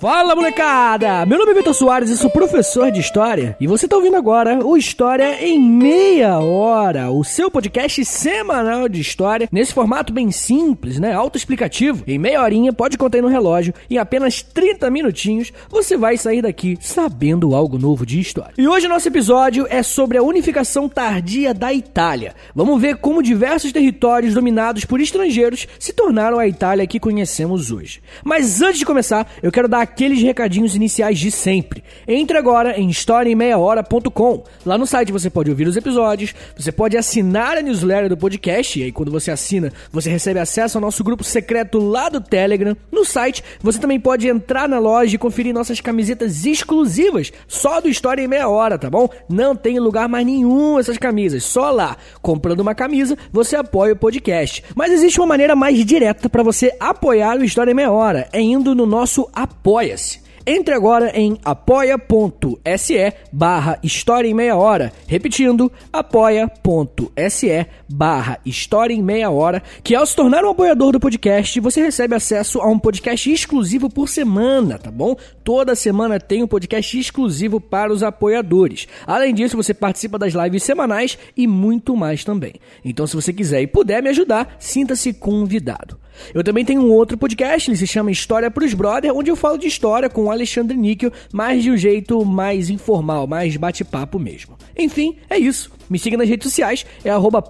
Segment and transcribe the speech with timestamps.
[0.00, 1.26] Fala molecada!
[1.26, 3.56] Meu nome é Vitor Soares e sou professor de História.
[3.58, 9.00] E você está ouvindo agora o História em Meia Hora, o seu podcast semanal de
[9.00, 11.12] História, nesse formato bem simples, né?
[11.14, 12.04] Autoexplicativo.
[12.06, 16.78] Em meia horinha, pode contar no relógio, em apenas 30 minutinhos, você vai sair daqui
[16.80, 18.54] sabendo algo novo de História.
[18.56, 22.36] E hoje nosso episódio é sobre a unificação tardia da Itália.
[22.54, 28.00] Vamos ver como diversos territórios dominados por estrangeiros se tornaram a Itália que conhecemos hoje.
[28.22, 31.82] Mas antes de começar, eu quero dar aqueles recadinhos iniciais de sempre.
[32.06, 34.44] Entre agora em historiaemmeiahora.com.
[34.64, 38.78] Lá no site você pode ouvir os episódios, você pode assinar a newsletter do podcast,
[38.78, 42.76] e aí quando você assina, você recebe acesso ao nosso grupo secreto lá do Telegram.
[42.92, 47.88] No site, você também pode entrar na loja e conferir nossas camisetas exclusivas, só do
[47.88, 49.08] História em Meia Hora, tá bom?
[49.28, 51.96] Não tem lugar mais nenhum essas camisas, só lá.
[52.20, 54.62] Comprando uma camisa, você apoia o podcast.
[54.74, 58.40] Mas existe uma maneira mais direta para você apoiar o História em Meia Hora, é
[58.40, 60.18] indo no nosso apoio Apoia-se.
[60.44, 64.92] Entre agora em apoia.se barra História em Meia Hora.
[65.06, 71.60] Repetindo, apoia.se barra História em Meia Hora, que ao se tornar um apoiador do podcast,
[71.60, 75.14] você recebe acesso a um podcast exclusivo por semana, tá bom?
[75.44, 78.88] Toda semana tem um podcast exclusivo para os apoiadores.
[79.06, 82.54] Além disso, você participa das lives semanais e muito mais também.
[82.84, 86.00] Então, se você quiser e puder me ajudar, sinta-se convidado.
[86.34, 89.58] Eu também tenho um outro podcast, ele se chama História pros Brother, onde eu falo
[89.58, 94.56] de história com o Alexandre Níquel, mas de um jeito mais informal, mais bate-papo mesmo.
[94.76, 95.70] Enfim, é isso.
[95.88, 97.42] Me siga nas redes sociais, é arroba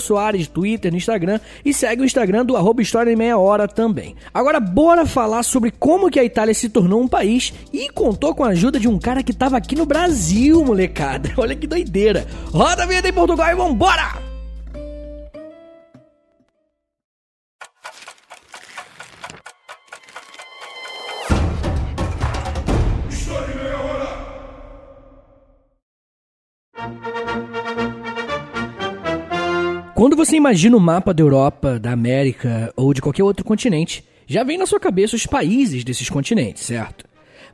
[0.00, 4.16] Soares, Twitter, no Instagram, e segue o Instagram do arroba História em Meia Hora também.
[4.32, 8.44] Agora, bora falar sobre como que a Itália se tornou um país e contou com
[8.44, 11.32] a ajuda de um cara que tava aqui no Brasil, molecada.
[11.36, 12.26] Olha que doideira.
[12.46, 14.23] Roda a vida em Portugal e vambora!
[30.24, 34.56] Você imagina o mapa da Europa, da América ou de qualquer outro continente, já vem
[34.56, 37.04] na sua cabeça os países desses continentes, certo?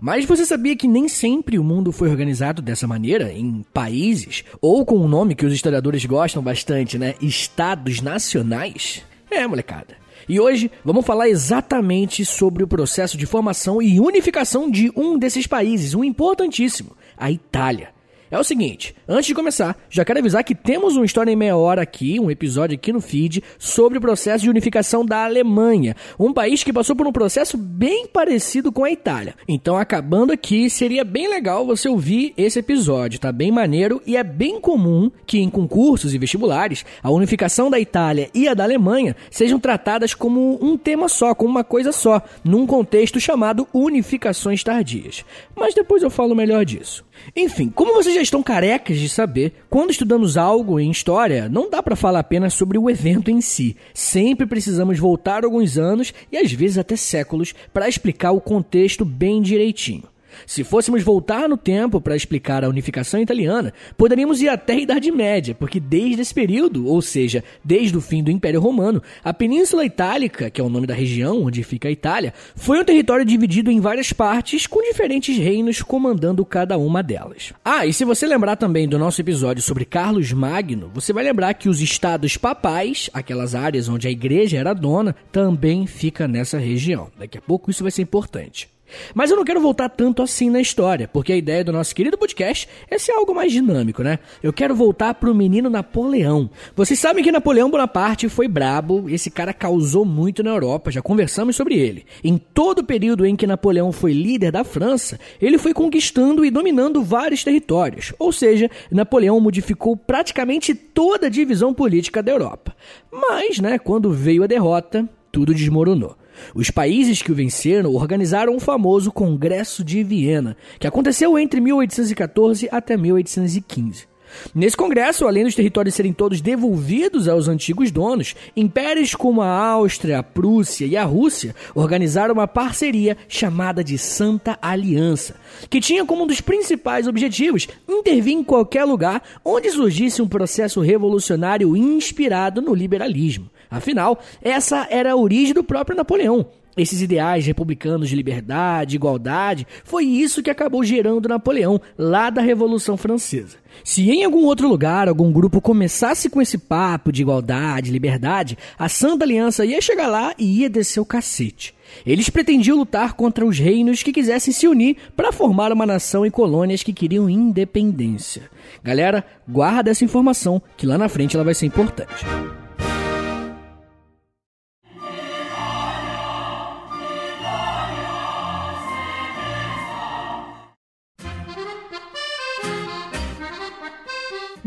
[0.01, 4.87] Mas você sabia que nem sempre o mundo foi organizado dessa maneira, em países, ou
[4.87, 7.15] com um nome que os historiadores gostam bastante, né?
[7.21, 9.03] Estados nacionais?
[9.29, 9.97] É, molecada.
[10.29, 15.45] E hoje vamos falar exatamente sobre o processo de formação e unificação de um desses
[15.45, 17.89] países, um importantíssimo, a Itália.
[18.31, 21.57] É o seguinte, antes de começar, já quero avisar que temos uma história em meia
[21.57, 26.33] hora aqui, um episódio aqui no feed, sobre o processo de unificação da Alemanha, um
[26.33, 29.35] país que passou por um processo bem parecido com a Itália.
[29.49, 34.23] Então, acabando aqui, seria bem legal você ouvir esse episódio, tá bem maneiro e é
[34.23, 39.17] bem comum que em concursos e vestibulares, a unificação da Itália e a da Alemanha
[39.29, 45.25] sejam tratadas como um tema só, como uma coisa só, num contexto chamado unificações tardias.
[45.57, 47.10] Mas depois eu falo melhor disso.
[47.37, 51.83] Enfim, como vocês já estão carecas de saber, quando estudamos algo em história, não dá
[51.83, 53.77] para falar apenas sobre o evento em si.
[53.95, 59.41] Sempre precisamos voltar alguns anos e às vezes até séculos para explicar o contexto bem
[59.41, 60.05] direitinho.
[60.47, 65.11] Se fôssemos voltar no tempo para explicar a unificação italiana, poderíamos ir até a Idade
[65.11, 69.85] Média, porque desde esse período, ou seja, desde o fim do Império Romano, a Península
[69.85, 73.71] Itálica, que é o nome da região onde fica a Itália, foi um território dividido
[73.71, 77.53] em várias partes, com diferentes reinos comandando cada uma delas.
[77.65, 81.55] Ah, e se você lembrar também do nosso episódio sobre Carlos Magno, você vai lembrar
[81.55, 87.09] que os estados papais, aquelas áreas onde a igreja era dona, também fica nessa região.
[87.19, 88.69] Daqui a pouco isso vai ser importante.
[89.15, 92.19] Mas eu não quero voltar tanto assim na história, porque a ideia do nosso querido
[92.19, 94.19] podcast é ser algo mais dinâmico, né?
[94.43, 96.51] Eu quero voltar pro menino Napoleão.
[96.75, 101.57] Vocês sabem que Napoleão Bonaparte foi brabo, esse cara causou muito na Europa, já conversamos
[101.57, 102.07] sobre ele.
[102.23, 106.51] Em todo o período em que Napoleão foi líder da França, ele foi conquistando e
[106.51, 112.75] dominando vários territórios, ou seja, Napoleão modificou praticamente toda a divisão política da Europa.
[113.11, 116.17] Mas, né, quando veio a derrota, tudo desmoronou.
[116.55, 122.69] Os países que o venceram organizaram o famoso Congresso de Viena, que aconteceu entre 1814
[122.71, 124.11] até 1815.
[124.55, 130.19] Nesse congresso, além dos territórios serem todos devolvidos aos antigos donos, impérios como a Áustria,
[130.19, 135.37] a Prússia e a Rússia organizaram uma parceria chamada de Santa Aliança,
[135.69, 140.81] que tinha como um dos principais objetivos intervir em qualquer lugar onde surgisse um processo
[140.81, 143.51] revolucionário inspirado no liberalismo.
[143.71, 146.47] Afinal, essa era a origem do próprio Napoleão.
[146.77, 152.97] Esses ideais republicanos de liberdade, igualdade, foi isso que acabou gerando Napoleão lá da Revolução
[152.97, 153.59] Francesa.
[153.85, 158.89] Se em algum outro lugar algum grupo começasse com esse papo de igualdade, liberdade, a
[158.89, 161.75] Santa Aliança ia chegar lá e ia descer o cacete.
[162.07, 166.31] Eles pretendiam lutar contra os reinos que quisessem se unir para formar uma nação e
[166.31, 168.49] colônias que queriam independência.
[168.83, 172.25] Galera, guarda essa informação que lá na frente ela vai ser importante.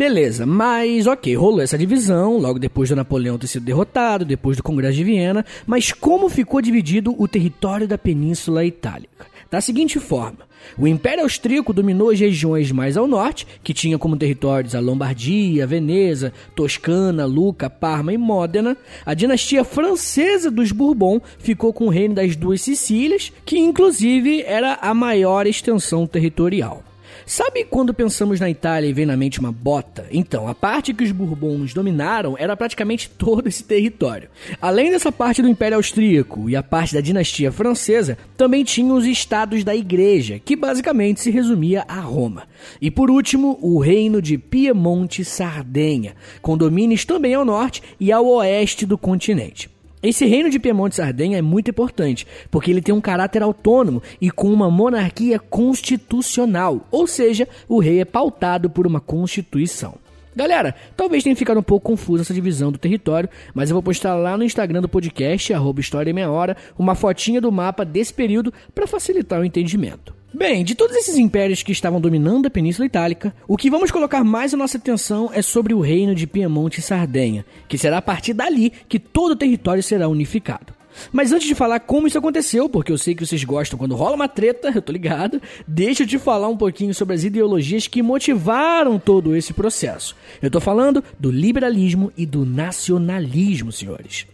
[0.03, 4.61] Beleza, mas ok, rolou essa divisão, logo depois do Napoleão ter sido derrotado, depois do
[4.61, 9.25] Congresso de Viena, mas como ficou dividido o território da Península Itálica?
[9.49, 10.39] Da seguinte forma:
[10.77, 15.65] o Império Austríaco dominou as regiões mais ao norte, que tinha como territórios a Lombardia,
[15.65, 18.75] Veneza, Toscana, Luca, Parma e Módena.
[19.05, 24.73] A dinastia francesa dos Bourbon ficou com o reino das duas Sicílias, que inclusive era
[24.81, 26.83] a maior extensão territorial.
[27.25, 30.05] Sabe quando pensamos na Itália e vem na mente uma bota?
[30.11, 34.29] Então, a parte que os Bourbons dominaram era praticamente todo esse território.
[34.61, 39.05] Além dessa parte do Império Austríaco e a parte da dinastia francesa, também tinha os
[39.05, 42.43] estados da Igreja, que basicamente se resumia a Roma.
[42.81, 48.85] E por último, o reino de Piemonte-Sardenha, com domínios também ao norte e ao oeste
[48.85, 49.72] do continente.
[50.03, 54.03] Esse reino de Piemonte e Sardenha é muito importante, porque ele tem um caráter autônomo
[54.19, 60.02] e com uma monarquia constitucional, ou seja, o rei é pautado por uma constituição.
[60.35, 64.15] Galera, talvez tenha ficado um pouco confusa essa divisão do território, mas eu vou postar
[64.15, 68.53] lá no Instagram do podcast, arroba História Meia Hora, uma fotinha do mapa desse período
[68.73, 70.13] para facilitar o entendimento.
[70.33, 74.23] Bem, de todos esses impérios que estavam dominando a Península Itálica, o que vamos colocar
[74.23, 78.01] mais a nossa atenção é sobre o reino de Piemonte e Sardenha, que será a
[78.01, 80.73] partir dali que todo o território será unificado.
[81.11, 84.15] Mas antes de falar como isso aconteceu, porque eu sei que vocês gostam quando rola
[84.15, 88.01] uma treta, eu tô ligado, deixa eu te falar um pouquinho sobre as ideologias que
[88.01, 90.15] motivaram todo esse processo.
[90.41, 94.25] Eu tô falando do liberalismo e do nacionalismo, senhores.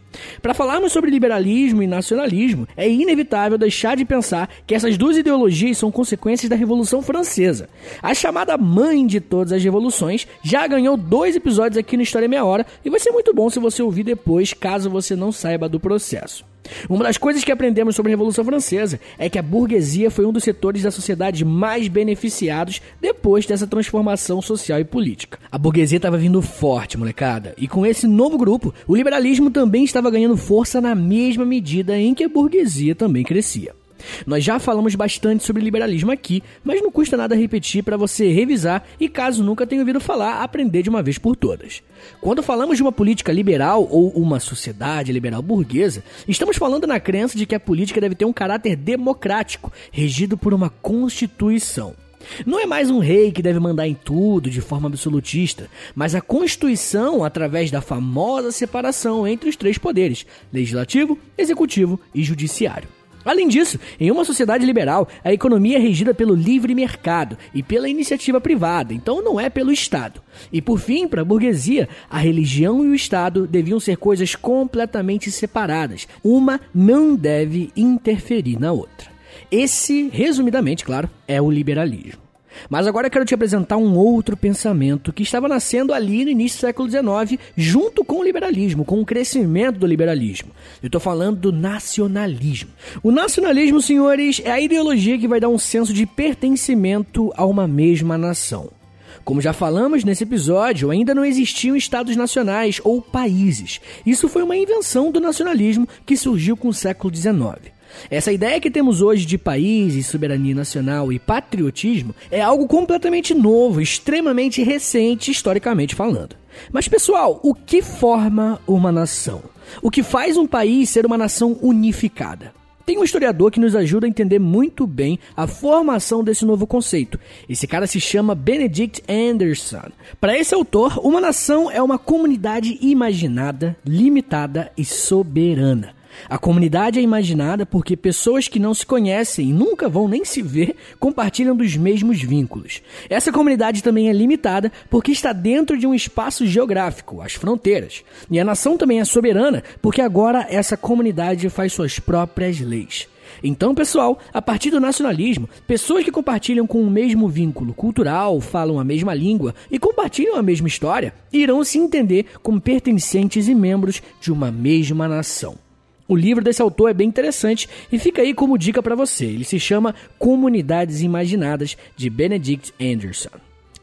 [0.42, 5.78] Para falarmos sobre liberalismo e nacionalismo, é inevitável deixar de pensar que essas duas ideologias
[5.78, 7.70] são consequências da Revolução Francesa.
[8.02, 12.46] A chamada mãe de todas as revoluções já ganhou dois episódios aqui no História Meia
[12.46, 15.80] Hora e vai ser muito bom se você ouvir depois, caso você não saiba do
[15.80, 16.49] processo.
[16.90, 20.32] Uma das coisas que aprendemos sobre a Revolução Francesa é que a burguesia foi um
[20.32, 25.40] dos setores da sociedade mais beneficiados depois dessa transformação social e política.
[25.52, 30.12] A burguesia estava vindo forte, molecada, e com esse novo grupo, o liberalismo também estava
[30.12, 33.79] ganhando força na mesma medida em que a burguesia também crescia.
[34.26, 38.86] Nós já falamos bastante sobre liberalismo aqui, mas não custa nada repetir para você revisar
[39.00, 41.82] e, caso nunca tenha ouvido falar, aprender de uma vez por todas.
[42.22, 47.38] Quando falamos de uma política liberal ou uma sociedade liberal burguesa, estamos falando na crença
[47.38, 51.96] de que a política deve ter um caráter democrático, regido por uma constituição.
[52.46, 56.22] Não é mais um rei que deve mandar em tudo de forma absolutista, mas a
[56.22, 62.99] Constituição através da famosa separação entre os três poderes: legislativo, executivo e judiciário.
[63.26, 67.90] Além disso, em uma sociedade liberal, a economia é regida pelo livre mercado e pela
[67.90, 70.22] iniciativa privada, então não é pelo Estado.
[70.52, 75.32] E por fim, para a burguesia, a religião e o Estado deviam ser coisas completamente
[75.32, 76.08] separadas.
[76.24, 79.10] Uma não deve interferir na outra.
[79.52, 82.29] Esse, resumidamente, claro, é o liberalismo.
[82.70, 86.58] Mas agora eu quero te apresentar um outro pensamento que estava nascendo ali no início
[86.58, 90.50] do século XIX, junto com o liberalismo, com o crescimento do liberalismo.
[90.82, 92.72] Eu estou falando do nacionalismo.
[93.04, 97.68] O nacionalismo, senhores, é a ideologia que vai dar um senso de pertencimento a uma
[97.68, 98.70] mesma nação.
[99.24, 103.80] Como já falamos nesse episódio, ainda não existiam estados nacionais ou países.
[104.06, 107.79] Isso foi uma invenção do nacionalismo que surgiu com o século XIX.
[108.10, 113.82] Essa ideia que temos hoje de país, soberania nacional e patriotismo é algo completamente novo,
[113.82, 116.36] extremamente recente historicamente falando.
[116.72, 119.42] Mas pessoal, o que forma uma nação?
[119.82, 122.54] O que faz um país ser uma nação unificada?
[122.90, 127.20] Tem um historiador que nos ajuda a entender muito bem a formação desse novo conceito.
[127.48, 129.92] Esse cara se chama Benedict Anderson.
[130.20, 135.99] Para esse autor, uma nação é uma comunidade imaginada, limitada e soberana.
[136.28, 140.42] A comunidade é imaginada porque pessoas que não se conhecem e nunca vão nem se
[140.42, 142.82] ver compartilham dos mesmos vínculos.
[143.10, 148.04] Essa comunidade também é limitada porque está dentro de um espaço geográfico, as fronteiras.
[148.30, 153.08] E a nação também é soberana porque agora essa comunidade faz suas próprias leis.
[153.44, 158.80] Então, pessoal, a partir do nacionalismo, pessoas que compartilham com o mesmo vínculo cultural, falam
[158.80, 164.02] a mesma língua e compartilham a mesma história, irão se entender como pertencentes e membros
[164.20, 165.69] de uma mesma nação.
[166.10, 169.26] O livro desse autor é bem interessante e fica aí como dica para você.
[169.26, 173.30] Ele se chama Comunidades Imaginadas de Benedict Anderson.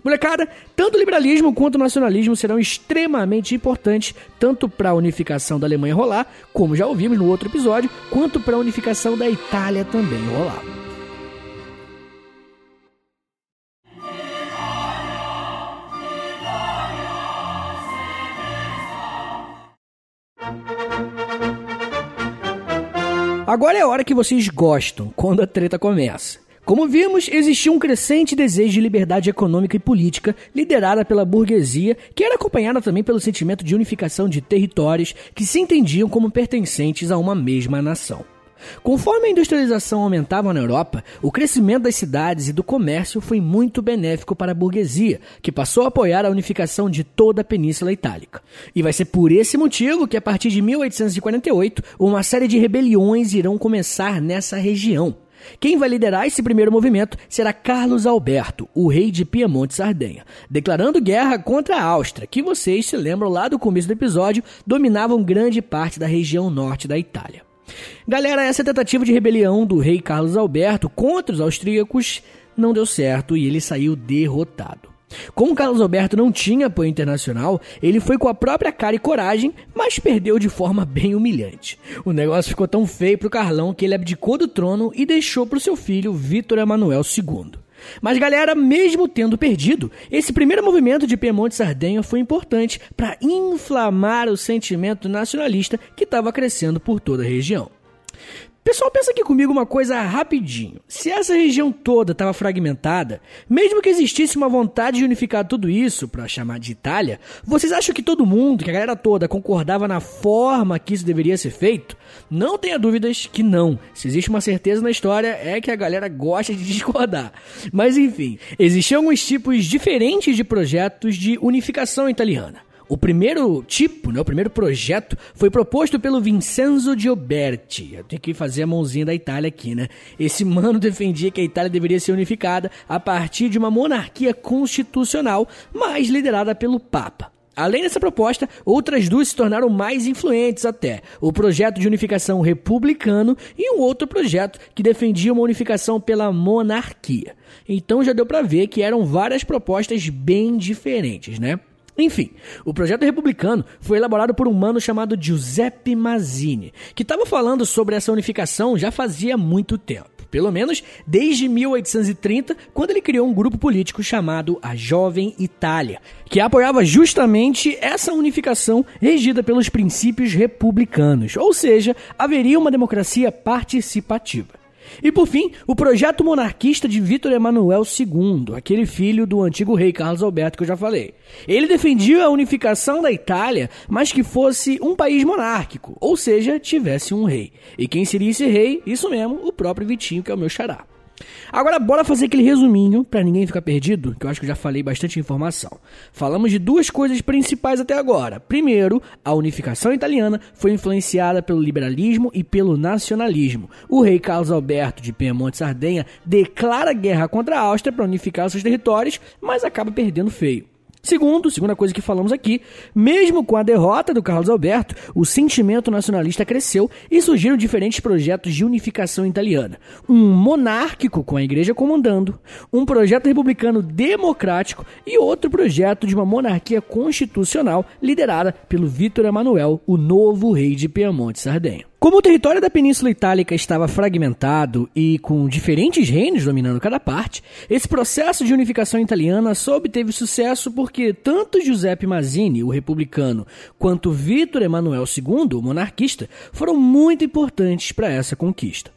[0.03, 5.69] Molecada, tanto o liberalismo quanto o nacionalismo serão extremamente importantes, tanto para a unificação da
[5.69, 10.25] Alemanha rolar, como já ouvimos no outro episódio, quanto para a unificação da Itália também
[10.27, 10.63] rolar.
[23.47, 26.41] Agora é a hora que vocês gostam, quando a treta começa.
[26.65, 32.25] Como vimos, existia um crescente desejo de liberdade econômica e política liderada pela burguesia, que
[32.25, 37.19] era acompanhada também pelo sentimento de unificação de territórios que se entendiam como pertencentes a
[37.19, 38.25] uma mesma nação.
[38.83, 43.83] Conforme a industrialização aumentava na Europa, o crescimento das cidades e do comércio foi muito
[43.83, 48.43] benéfico para a burguesia, que passou a apoiar a unificação de toda a Península Itálica.
[48.75, 53.35] E vai ser por esse motivo que, a partir de 1848, uma série de rebeliões
[53.35, 55.17] irão começar nessa região.
[55.61, 61.01] Quem vai liderar esse primeiro movimento será Carlos Alberto, o rei de Piemonte Sardenha, declarando
[61.01, 65.63] guerra contra a Áustria, que vocês se lembram lá do começo do episódio, dominavam grande
[65.63, 67.46] parte da região norte da Itália.
[68.07, 72.23] Galera, essa tentativa de rebelião do rei Carlos Alberto contra os austríacos
[72.57, 74.97] não deu certo e ele saiu derrotado.
[75.35, 79.55] Como Carlos Alberto não tinha apoio internacional, ele foi com a própria cara e coragem,
[79.75, 81.79] mas perdeu de forma bem humilhante.
[82.05, 85.61] O negócio ficou tão feio pro Carlão que ele abdicou do trono e deixou pro
[85.61, 87.53] seu filho Vítor Emanuel II.
[88.01, 93.17] Mas galera, mesmo tendo perdido, esse primeiro movimento de Piemonte e Sardenha foi importante para
[93.21, 97.71] inflamar o sentimento nacionalista que estava crescendo por toda a região.
[98.67, 100.81] Pessoal, pensa aqui comigo uma coisa rapidinho.
[100.89, 106.09] Se essa região toda estava fragmentada, mesmo que existisse uma vontade de unificar tudo isso
[106.09, 110.01] para chamar de Itália, vocês acham que todo mundo, que a galera toda concordava na
[110.01, 111.97] forma que isso deveria ser feito?
[112.29, 113.79] Não tenha dúvidas que não.
[113.95, 117.35] Se existe uma certeza na história é que a galera gosta de discordar.
[117.73, 122.66] Mas enfim, existiam alguns tipos diferentes de projetos de unificação italiana.
[122.89, 127.95] O primeiro tipo, né, o primeiro projeto, foi proposto pelo Vincenzo Gioberti.
[127.95, 129.89] Eu tenho que fazer a mãozinha da Itália aqui, né?
[130.19, 135.49] Esse mano defendia que a Itália deveria ser unificada a partir de uma monarquia constitucional,
[135.75, 137.33] mas liderada pelo Papa.
[137.57, 143.37] Além dessa proposta, outras duas se tornaram mais influentes até: o projeto de unificação republicano
[143.59, 147.35] e um outro projeto que defendia uma unificação pela monarquia.
[147.67, 151.59] Então já deu para ver que eram várias propostas bem diferentes, né?
[151.99, 152.31] Enfim,
[152.65, 157.95] o projeto republicano foi elaborado por um mano chamado Giuseppe Mazzini, que estava falando sobre
[157.95, 160.17] essa unificação já fazia muito tempo.
[160.31, 166.41] Pelo menos desde 1830, quando ele criou um grupo político chamado a Jovem Itália, que
[166.41, 174.56] apoiava justamente essa unificação regida pelos princípios republicanos, ou seja, haveria uma democracia participativa.
[175.03, 179.93] E por fim, o projeto monarquista de Vítor Emanuel II, aquele filho do antigo rei
[179.93, 181.15] Carlos Alberto que eu já falei.
[181.47, 187.15] Ele defendia a unificação da Itália, mas que fosse um país monárquico, ou seja, tivesse
[187.15, 187.53] um rei.
[187.79, 188.83] E quem seria esse rei?
[188.87, 190.85] Isso mesmo, o próprio Vitinho, que é o meu xará.
[191.53, 194.55] Agora bora fazer aquele resuminho para ninguém ficar perdido, que eu acho que eu já
[194.55, 195.79] falei bastante informação.
[196.13, 198.39] Falamos de duas coisas principais até agora.
[198.39, 203.71] Primeiro, a unificação italiana foi influenciada pelo liberalismo e pelo nacionalismo.
[203.89, 208.63] O rei Carlos Alberto de Piemonte Sardenha declara guerra contra a Áustria para unificar seus
[208.63, 210.76] territórios, mas acaba perdendo feio.
[211.07, 212.61] Segundo, segunda coisa que falamos aqui,
[212.93, 218.53] mesmo com a derrota do Carlos Alberto, o sentimento nacionalista cresceu e surgiram diferentes projetos
[218.53, 219.79] de unificação italiana.
[220.09, 222.37] Um monárquico com a igreja comandando,
[222.73, 229.81] um projeto republicano democrático e outro projeto de uma monarquia constitucional liderada pelo Vítor Emanuel,
[229.87, 231.87] o novo rei de Piemonte Sardenha.
[232.07, 237.43] Como o território da Península Itálica estava fragmentado e com diferentes reinos dominando cada parte,
[237.69, 243.45] esse processo de unificação italiana só obteve sucesso porque tanto Giuseppe Mazzini, o republicano,
[243.77, 248.93] quanto Vítor Emanuel II, o monarquista, foram muito importantes para essa conquista.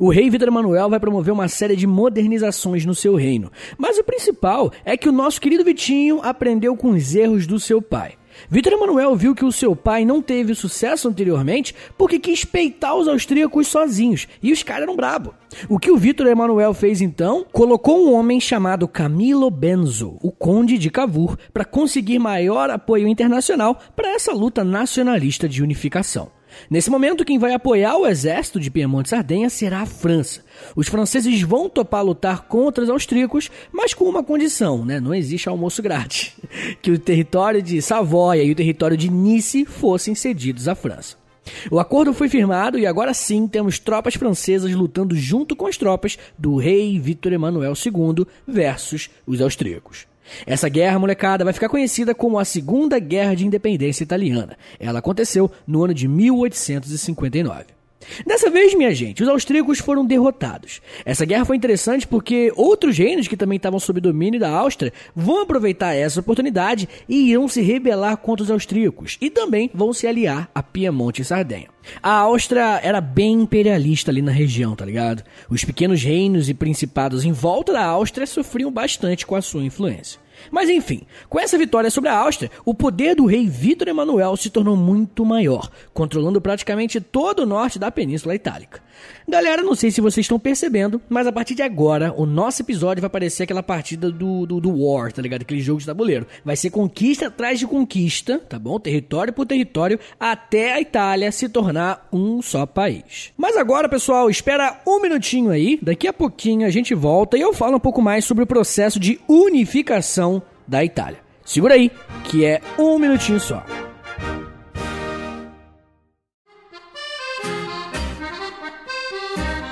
[0.00, 4.04] O rei Vitor Emanuel vai promover uma série de modernizações no seu reino, mas o
[4.04, 8.14] principal é que o nosso querido Vitinho aprendeu com os erros do seu pai.
[8.48, 13.08] Vitor Emanuel viu que o seu pai não teve sucesso anteriormente porque quis peitar os
[13.08, 15.34] austríacos sozinhos e os caras eram brabo.
[15.68, 17.46] O que o Vitor Emanuel fez então?
[17.52, 23.80] Colocou um homem chamado Camilo Benzo, o conde de Cavour, para conseguir maior apoio internacional
[23.94, 26.30] para essa luta nacionalista de unificação.
[26.70, 30.44] Nesse momento, quem vai apoiar o exército de Piemonte Sardenha será a França.
[30.74, 35.00] Os franceses vão topar lutar contra os austríacos, mas com uma condição, né?
[35.00, 36.34] Não existe almoço grátis.
[36.82, 41.16] Que o território de Savoia e o território de Nice fossem cedidos à França.
[41.70, 46.18] O acordo foi firmado e agora sim temos tropas francesas lutando junto com as tropas
[46.36, 50.06] do rei Vítor Emanuel II versus os austríacos.
[50.46, 54.56] Essa guerra, molecada, vai ficar conhecida como a Segunda Guerra de Independência Italiana.
[54.78, 57.75] Ela aconteceu no ano de 1859.
[58.26, 60.80] Dessa vez, minha gente, os austríacos foram derrotados.
[61.04, 65.42] Essa guerra foi interessante porque outros reinos que também estavam sob domínio da Áustria vão
[65.42, 70.48] aproveitar essa oportunidade e irão se rebelar contra os austríacos e também vão se aliar
[70.54, 71.68] a Piemonte e Sardenha.
[72.02, 75.22] A Áustria era bem imperialista ali na região, tá ligado?
[75.48, 80.25] Os pequenos reinos e principados em volta da Áustria sofriam bastante com a sua influência.
[80.50, 84.50] Mas enfim, com essa vitória sobre a Áustria, o poder do rei Vítor Emanuel se
[84.50, 88.85] tornou muito maior, controlando praticamente todo o norte da Península Itálica.
[89.28, 93.00] Galera, não sei se vocês estão percebendo, mas a partir de agora, o nosso episódio
[93.00, 95.42] vai parecer aquela partida do, do, do War, tá ligado?
[95.42, 96.26] Aquele jogo de tabuleiro.
[96.44, 98.78] Vai ser conquista atrás de conquista, tá bom?
[98.78, 103.32] Território por território, até a Itália se tornar um só país.
[103.36, 107.52] Mas agora, pessoal, espera um minutinho aí, daqui a pouquinho a gente volta e eu
[107.52, 111.18] falo um pouco mais sobre o processo de unificação da Itália.
[111.44, 111.90] Segura aí,
[112.24, 113.64] que é um minutinho só.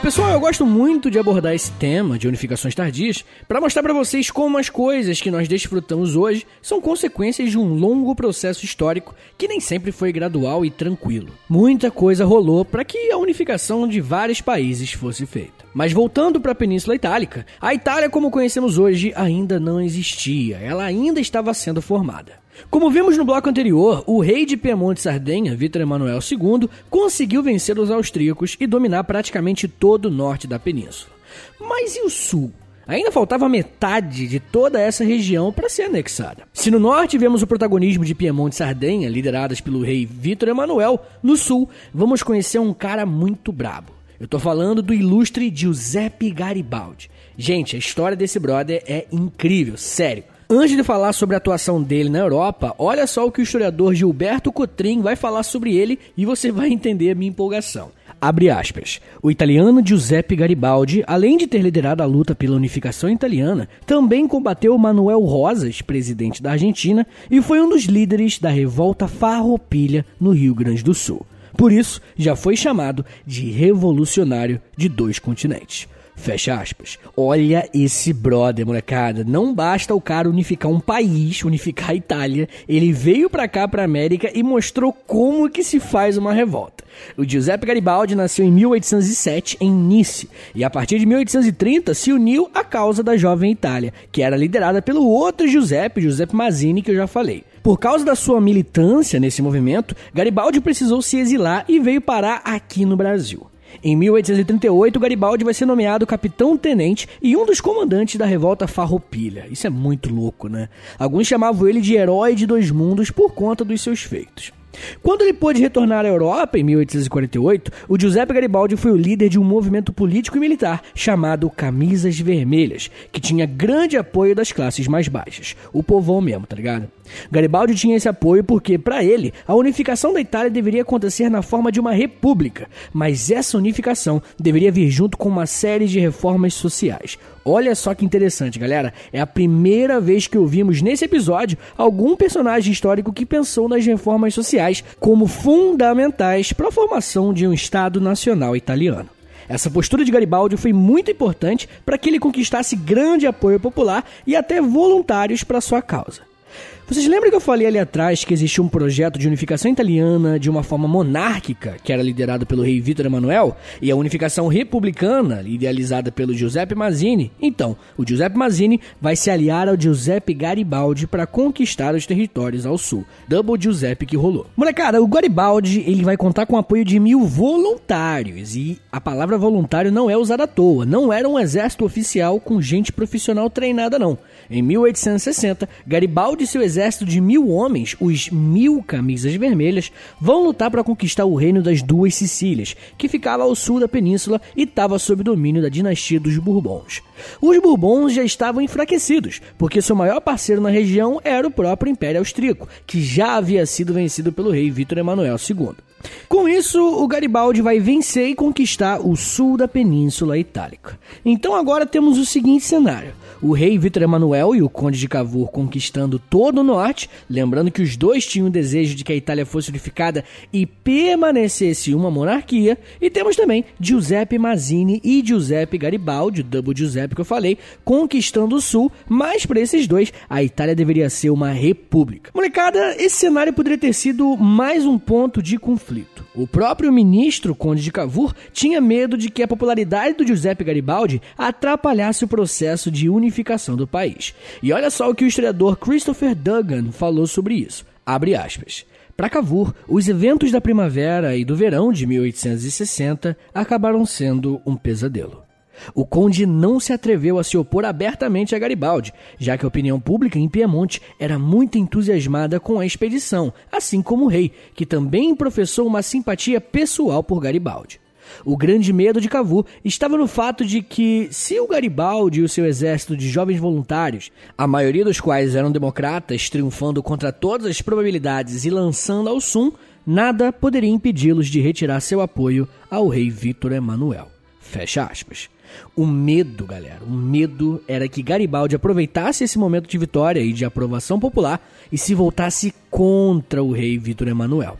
[0.04, 4.30] Pessoal, eu gosto muito de abordar esse tema de unificações tardias para mostrar para vocês
[4.30, 9.48] como as coisas que nós desfrutamos hoje são consequências de um longo processo histórico que
[9.48, 11.32] nem sempre foi gradual e tranquilo.
[11.48, 15.64] Muita coisa rolou para que a unificação de vários países fosse feita.
[15.72, 20.84] Mas voltando para a Península Itálica, a Itália como conhecemos hoje ainda não existia, ela
[20.84, 22.43] ainda estava sendo formada.
[22.70, 27.78] Como vimos no bloco anterior, o rei de Piemonte Sardenha, Vítor Emanuel II, conseguiu vencer
[27.78, 31.12] os austríacos e dominar praticamente todo o norte da península.
[31.60, 32.52] Mas e o sul?
[32.86, 36.42] Ainda faltava metade de toda essa região para ser anexada.
[36.52, 41.00] Se no norte vemos o protagonismo de Piemonte e Sardenha, lideradas pelo rei Vítor Emanuel,
[41.22, 43.92] no sul vamos conhecer um cara muito brabo.
[44.20, 47.10] Eu tô falando do ilustre Giuseppe Garibaldi.
[47.36, 50.24] Gente, a história desse brother é incrível, sério.
[50.48, 53.94] Antes de falar sobre a atuação dele na Europa, olha só o que o historiador
[53.94, 57.90] Gilberto Cotrim vai falar sobre ele e você vai entender a minha empolgação.
[58.20, 59.00] Abre aspas.
[59.22, 64.76] O italiano Giuseppe Garibaldi, além de ter liderado a luta pela unificação italiana, também combateu
[64.76, 70.54] Manuel Rosas, presidente da Argentina, e foi um dos líderes da revolta farroupilha no Rio
[70.54, 71.24] Grande do Sul.
[71.56, 75.88] Por isso, já foi chamado de revolucionário de dois continentes.
[76.16, 76.98] Fecha aspas.
[77.16, 79.24] Olha esse brother, molecada.
[79.24, 82.48] Não basta o cara unificar um país, unificar a Itália.
[82.68, 86.84] Ele veio pra cá, pra América, e mostrou como que se faz uma revolta.
[87.16, 92.48] O Giuseppe Garibaldi nasceu em 1807 em Nice e a partir de 1830 se uniu
[92.54, 96.96] à causa da jovem Itália, que era liderada pelo outro Giuseppe, Giuseppe Mazzini, que eu
[96.96, 97.44] já falei.
[97.62, 102.84] Por causa da sua militância nesse movimento, Garibaldi precisou se exilar e veio parar aqui
[102.84, 103.46] no Brasil.
[103.82, 109.46] Em 1838, Garibaldi vai ser nomeado capitão-tenente e um dos comandantes da revolta Farroupilha.
[109.50, 110.68] Isso é muito louco, né?
[110.98, 114.52] Alguns chamavam ele de herói de dois mundos por conta dos seus feitos.
[115.02, 119.38] Quando ele pôde retornar à Europa, em 1848, o Giuseppe Garibaldi foi o líder de
[119.38, 125.08] um movimento político e militar chamado Camisas Vermelhas, que tinha grande apoio das classes mais
[125.08, 126.88] baixas, o povão mesmo, tá ligado?
[127.30, 131.70] Garibaldi tinha esse apoio porque, para ele, a unificação da Itália deveria acontecer na forma
[131.70, 137.18] de uma república, mas essa unificação deveria vir junto com uma série de reformas sociais.
[137.44, 138.92] Olha só que interessante, galera.
[139.12, 144.32] É a primeira vez que ouvimos nesse episódio algum personagem histórico que pensou nas reformas
[144.32, 144.63] sociais
[144.98, 149.08] como fundamentais para a formação de um Estado nacional italiano.
[149.48, 154.34] Essa postura de Garibaldi foi muito importante para que ele conquistasse grande apoio popular e
[154.34, 156.22] até voluntários para sua causa.
[156.86, 160.50] Vocês lembram que eu falei ali atrás que existia um projeto de unificação italiana de
[160.50, 166.12] uma forma monárquica, que era liderado pelo rei Vítor Emanuel, e a unificação republicana, idealizada
[166.12, 167.32] pelo Giuseppe Mazzini?
[167.40, 172.76] Então, o Giuseppe Mazzini vai se aliar ao Giuseppe Garibaldi para conquistar os territórios ao
[172.76, 173.06] sul.
[173.26, 174.46] Double Giuseppe que rolou.
[174.54, 179.38] Molecada, o Garibaldi ele vai contar com o apoio de mil voluntários, e a palavra
[179.38, 183.98] voluntário não é usada à toa, não era um exército oficial com gente profissional treinada
[183.98, 184.18] não.
[184.50, 190.70] Em 1860, Garibaldi e seu exército de mil homens, os Mil Camisas Vermelhas, vão lutar
[190.70, 194.98] para conquistar o reino das Duas Sicílias, que ficava ao sul da península e estava
[194.98, 197.02] sob domínio da dinastia dos Bourbons.
[197.40, 202.18] Os Bourbons já estavam enfraquecidos, porque seu maior parceiro na região era o próprio Império
[202.18, 205.74] Austríaco, que já havia sido vencido pelo rei Vítor Emanuel II.
[206.28, 210.98] Com isso, o Garibaldi vai vencer e conquistar o sul da Península Itálica.
[211.24, 213.14] Então agora temos o seguinte cenário
[213.44, 217.82] o rei Vitor Emanuel e o conde de Cavour conquistando todo o norte, lembrando que
[217.82, 222.78] os dois tinham o desejo de que a Itália fosse unificada e permanecesse uma monarquia,
[222.98, 228.56] e temos também Giuseppe Mazzini e Giuseppe Garibaldi, o double Giuseppe que eu falei, conquistando
[228.56, 232.30] o sul, mas para esses dois a Itália deveria ser uma república.
[232.34, 235.93] Molecada, esse cenário poderia ter sido mais um ponto de conflito.
[236.34, 241.22] O próprio ministro Conde de Cavour tinha medo de que a popularidade do Giuseppe Garibaldi
[241.38, 244.34] atrapalhasse o processo de unificação do país.
[244.62, 247.86] E olha só o que o historiador Christopher Duggan falou sobre isso.
[248.04, 248.84] Abre aspas.
[249.16, 255.43] Para Cavour, os eventos da primavera e do verão de 1860 acabaram sendo um pesadelo.
[255.94, 259.98] O conde não se atreveu a se opor abertamente a Garibaldi, já que a opinião
[259.98, 265.34] pública em Piemonte era muito entusiasmada com a expedição, assim como o rei, que também
[265.34, 268.00] professou uma simpatia pessoal por Garibaldi.
[268.44, 272.48] O grande medo de Cavour estava no fato de que, se o Garibaldi e o
[272.48, 277.82] seu exército de jovens voluntários, a maioria dos quais eram democratas, triunfando contra todas as
[277.82, 279.72] probabilidades e lançando ao Sum,
[280.06, 284.28] nada poderia impedi-los de retirar seu apoio ao rei Vítor Emanuel.
[284.60, 285.48] Fecha aspas.
[285.96, 290.64] O medo, galera, o medo era que Garibaldi aproveitasse esse momento de vitória e de
[290.64, 291.60] aprovação popular
[291.90, 294.78] e se voltasse contra o rei Vitor Emanuel.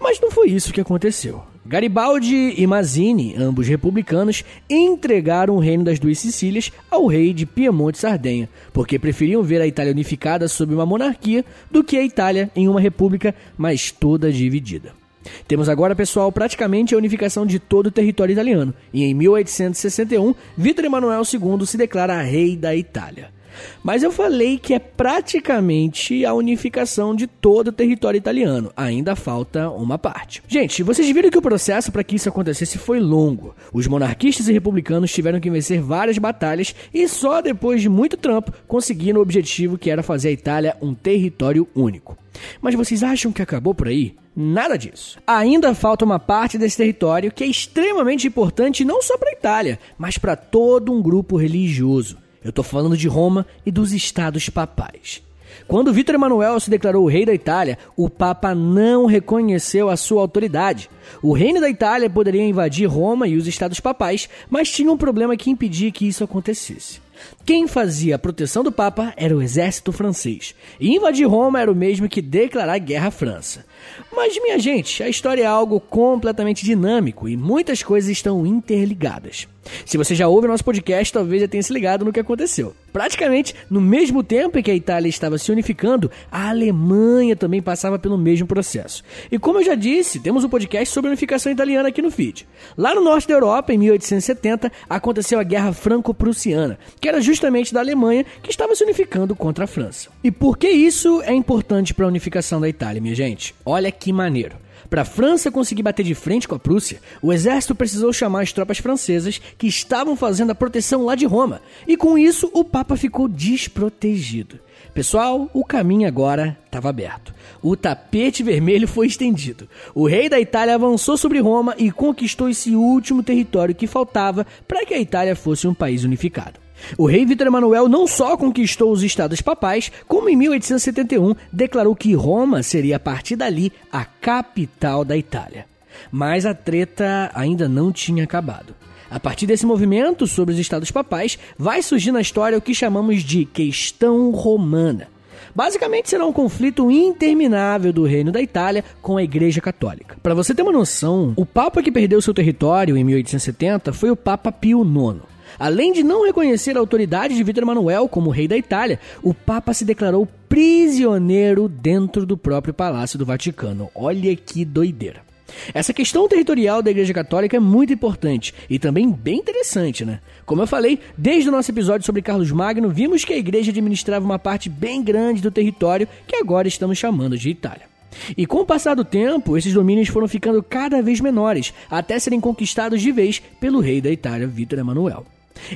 [0.00, 1.42] Mas não foi isso que aconteceu.
[1.66, 7.98] Garibaldi e Mazzini, ambos republicanos, entregaram o reino das duas Sicílias ao rei de Piemonte
[7.98, 12.50] e Sardenha, porque preferiam ver a Itália unificada sob uma monarquia do que a Itália
[12.56, 14.97] em uma república, mas toda dividida.
[15.46, 20.84] Temos agora, pessoal, praticamente a unificação de todo o território italiano, e em 1861, Vítor
[20.84, 23.37] Emanuel II se declara rei da Itália.
[23.82, 28.72] Mas eu falei que é praticamente a unificação de todo o território italiano.
[28.76, 30.42] Ainda falta uma parte.
[30.46, 33.54] Gente, vocês viram que o processo para que isso acontecesse foi longo.
[33.72, 38.52] Os monarquistas e republicanos tiveram que vencer várias batalhas e só depois de muito trampo
[38.66, 42.16] conseguiram o objetivo que era fazer a Itália um território único.
[42.60, 44.14] Mas vocês acham que acabou por aí?
[44.40, 45.18] Nada disso.
[45.26, 49.78] Ainda falta uma parte desse território que é extremamente importante não só para a Itália,
[49.98, 52.16] mas para todo um grupo religioso.
[52.42, 55.22] Eu estou falando de Roma e dos estados papais.
[55.66, 60.88] Quando Vítor Emanuel se declarou rei da Itália, o Papa não reconheceu a sua autoridade.
[61.22, 65.36] O reino da Itália poderia invadir Roma e os estados papais, mas tinha um problema
[65.36, 67.00] que impedia que isso acontecesse.
[67.44, 71.74] Quem fazia a proteção do Papa era o exército francês, e invadir Roma era o
[71.74, 73.66] mesmo que declarar guerra à França.
[74.14, 79.48] Mas, minha gente, a história é algo completamente dinâmico e muitas coisas estão interligadas.
[79.84, 82.74] Se você já ouve nosso podcast, talvez já tenha se ligado no que aconteceu.
[82.92, 87.98] Praticamente no mesmo tempo em que a Itália estava se unificando, a Alemanha também passava
[87.98, 89.02] pelo mesmo processo.
[89.30, 92.46] E como eu já disse, temos um podcast sobre a unificação italiana aqui no feed.
[92.76, 97.80] Lá no norte da Europa, em 1870, aconteceu a Guerra Franco-Prussiana, que era justamente da
[97.80, 100.08] Alemanha que estava se unificando contra a França.
[100.24, 103.54] E por que isso é importante para a unificação da Itália, minha gente?
[103.64, 104.56] Olha que maneiro.
[104.88, 108.52] Para a França conseguir bater de frente com a Prússia, o exército precisou chamar as
[108.52, 112.96] tropas francesas que estavam fazendo a proteção lá de Roma, e com isso o Papa
[112.96, 114.58] ficou desprotegido.
[114.94, 117.34] Pessoal, o caminho agora estava aberto.
[117.62, 119.68] O tapete vermelho foi estendido.
[119.94, 124.86] O rei da Itália avançou sobre Roma e conquistou esse último território que faltava para
[124.86, 126.67] que a Itália fosse um país unificado.
[126.96, 132.14] O rei Vitor Emanuel não só conquistou os estados papais, como em 1871 declarou que
[132.14, 135.66] Roma seria a partir dali a capital da Itália.
[136.10, 138.74] Mas a treta ainda não tinha acabado.
[139.10, 143.22] A partir desse movimento sobre os estados papais, vai surgir na história o que chamamos
[143.22, 145.08] de questão romana.
[145.54, 150.16] Basicamente será um conflito interminável do reino da Itália com a Igreja Católica.
[150.22, 154.16] Para você ter uma noção, o papa que perdeu seu território em 1870 foi o
[154.16, 155.20] Papa Pio IX.
[155.58, 159.74] Além de não reconhecer a autoridade de Vítor Emanuel como rei da Itália, o Papa
[159.74, 163.90] se declarou prisioneiro dentro do próprio Palácio do Vaticano.
[163.94, 165.28] Olha que doideira.
[165.72, 170.20] Essa questão territorial da Igreja Católica é muito importante e também bem interessante, né?
[170.46, 174.24] Como eu falei, desde o nosso episódio sobre Carlos Magno, vimos que a Igreja administrava
[174.24, 177.88] uma parte bem grande do território que agora estamos chamando de Itália.
[178.36, 182.40] E com o passar do tempo, esses domínios foram ficando cada vez menores, até serem
[182.40, 185.26] conquistados de vez pelo rei da Itália, Vítor Emanuel.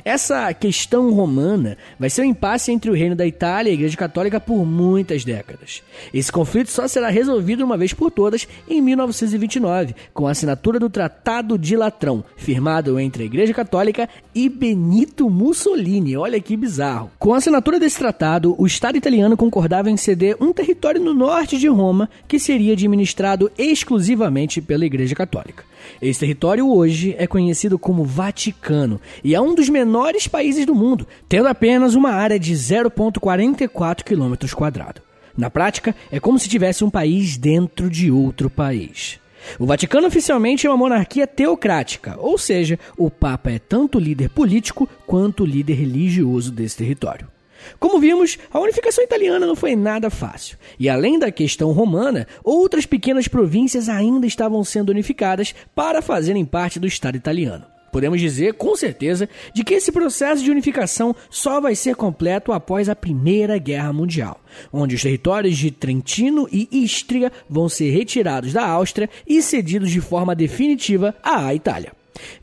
[0.03, 3.97] Essa questão romana vai ser um impasse entre o reino da Itália e a Igreja
[3.97, 5.81] Católica por muitas décadas.
[6.13, 10.89] Esse conflito só será resolvido uma vez por todas em 1929, com a assinatura do
[10.89, 16.17] Tratado de Latrão, firmado entre a Igreja Católica e Benito Mussolini.
[16.17, 17.11] Olha que bizarro.
[17.19, 21.57] Com a assinatura desse tratado, o Estado italiano concordava em ceder um território no norte
[21.57, 25.63] de Roma que seria administrado exclusivamente pela Igreja Católica.
[26.03, 31.07] Esse território hoje é conhecido como Vaticano e é um dos menores países do mundo,
[31.29, 34.35] tendo apenas uma área de 0,44 km.
[35.37, 39.17] Na prática, é como se tivesse um país dentro de outro país.
[39.57, 44.89] O Vaticano oficialmente é uma monarquia teocrática, ou seja, o Papa é tanto líder político
[45.07, 47.32] quanto líder religioso desse território.
[47.79, 52.85] Como vimos, a unificação italiana não foi nada fácil, e além da questão romana, outras
[52.85, 57.65] pequenas províncias ainda estavam sendo unificadas para fazerem parte do Estado italiano.
[57.93, 62.89] Podemos dizer com certeza de que esse processo de unificação só vai ser completo após
[62.89, 68.65] a Primeira Guerra Mundial, onde os territórios de Trentino e Istria vão ser retirados da
[68.65, 71.91] Áustria e cedidos de forma definitiva à Itália.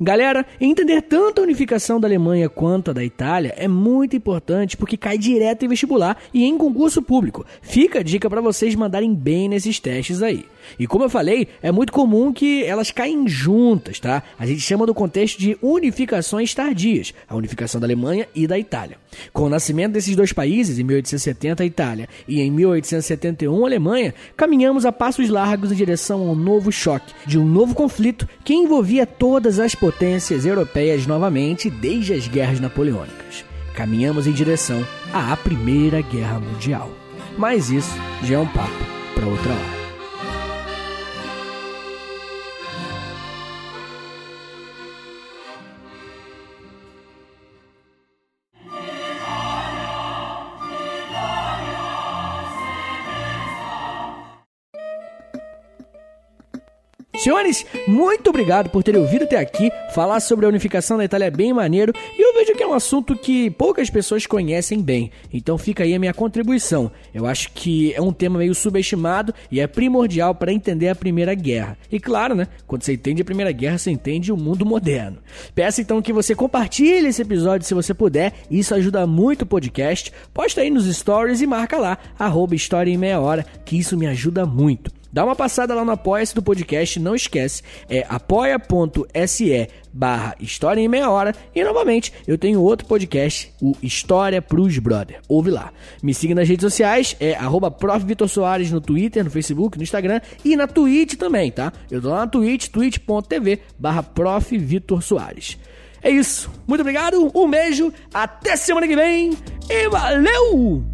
[0.01, 4.97] Galera, entender tanto a unificação da Alemanha quanto a da Itália é muito importante porque
[4.97, 7.45] cai direto em vestibular e em concurso público.
[7.63, 10.45] Fica a dica para vocês mandarem bem nesses testes aí.
[10.79, 14.23] E como eu falei, é muito comum que elas caem juntas, tá?
[14.39, 18.99] A gente chama do contexto de unificações tardias, a unificação da Alemanha e da Itália.
[19.33, 24.15] Com o nascimento desses dois países, em 1870 a Itália e em 1871 a Alemanha,
[24.37, 29.07] caminhamos a passos largos em direção ao novo choque, de um novo conflito que envolvia
[29.07, 33.45] todas as potências europeias novamente desde as guerras napoleônicas.
[33.75, 36.91] Caminhamos em direção à Primeira Guerra Mundial.
[37.39, 39.80] Mas isso já é um papo para outra hora.
[57.21, 59.71] Senhores, muito obrigado por terem ouvido até aqui.
[59.95, 62.73] Falar sobre a unificação da Itália é bem maneiro e eu vejo que é um
[62.73, 65.11] assunto que poucas pessoas conhecem bem.
[65.31, 66.91] Então fica aí a minha contribuição.
[67.13, 71.35] Eu acho que é um tema meio subestimado e é primordial para entender a Primeira
[71.35, 71.77] Guerra.
[71.93, 72.49] E claro, né?
[72.67, 75.19] Quando você entende a Primeira Guerra, você entende o mundo moderno.
[75.55, 78.33] Peço então que você compartilhe esse episódio se você puder.
[78.51, 80.11] Isso ajuda muito o podcast.
[80.33, 84.07] Posta aí nos stories e marca lá, arroba História em Meia Hora, que isso me
[84.07, 85.00] ajuda muito.
[85.13, 90.89] Dá uma passada lá no apoia-se do podcast, não esquece, é apoia.se barra História em
[90.89, 91.35] Meia Hora.
[91.55, 95.21] E novamente, eu tenho outro podcast, o História Pros Brother.
[95.29, 95.73] Ouve lá.
[96.03, 97.75] Me siga nas redes sociais, é arroba
[98.29, 101.73] Soares no Twitter, no Facebook, no Instagram e na Twitch também, tá?
[101.91, 104.05] Eu tô lá na Twitch, twitch.tv barra
[105.03, 105.59] Soares.
[106.03, 106.51] É isso.
[106.67, 109.37] Muito obrigado, um beijo, até semana que vem
[109.69, 110.90] e valeu!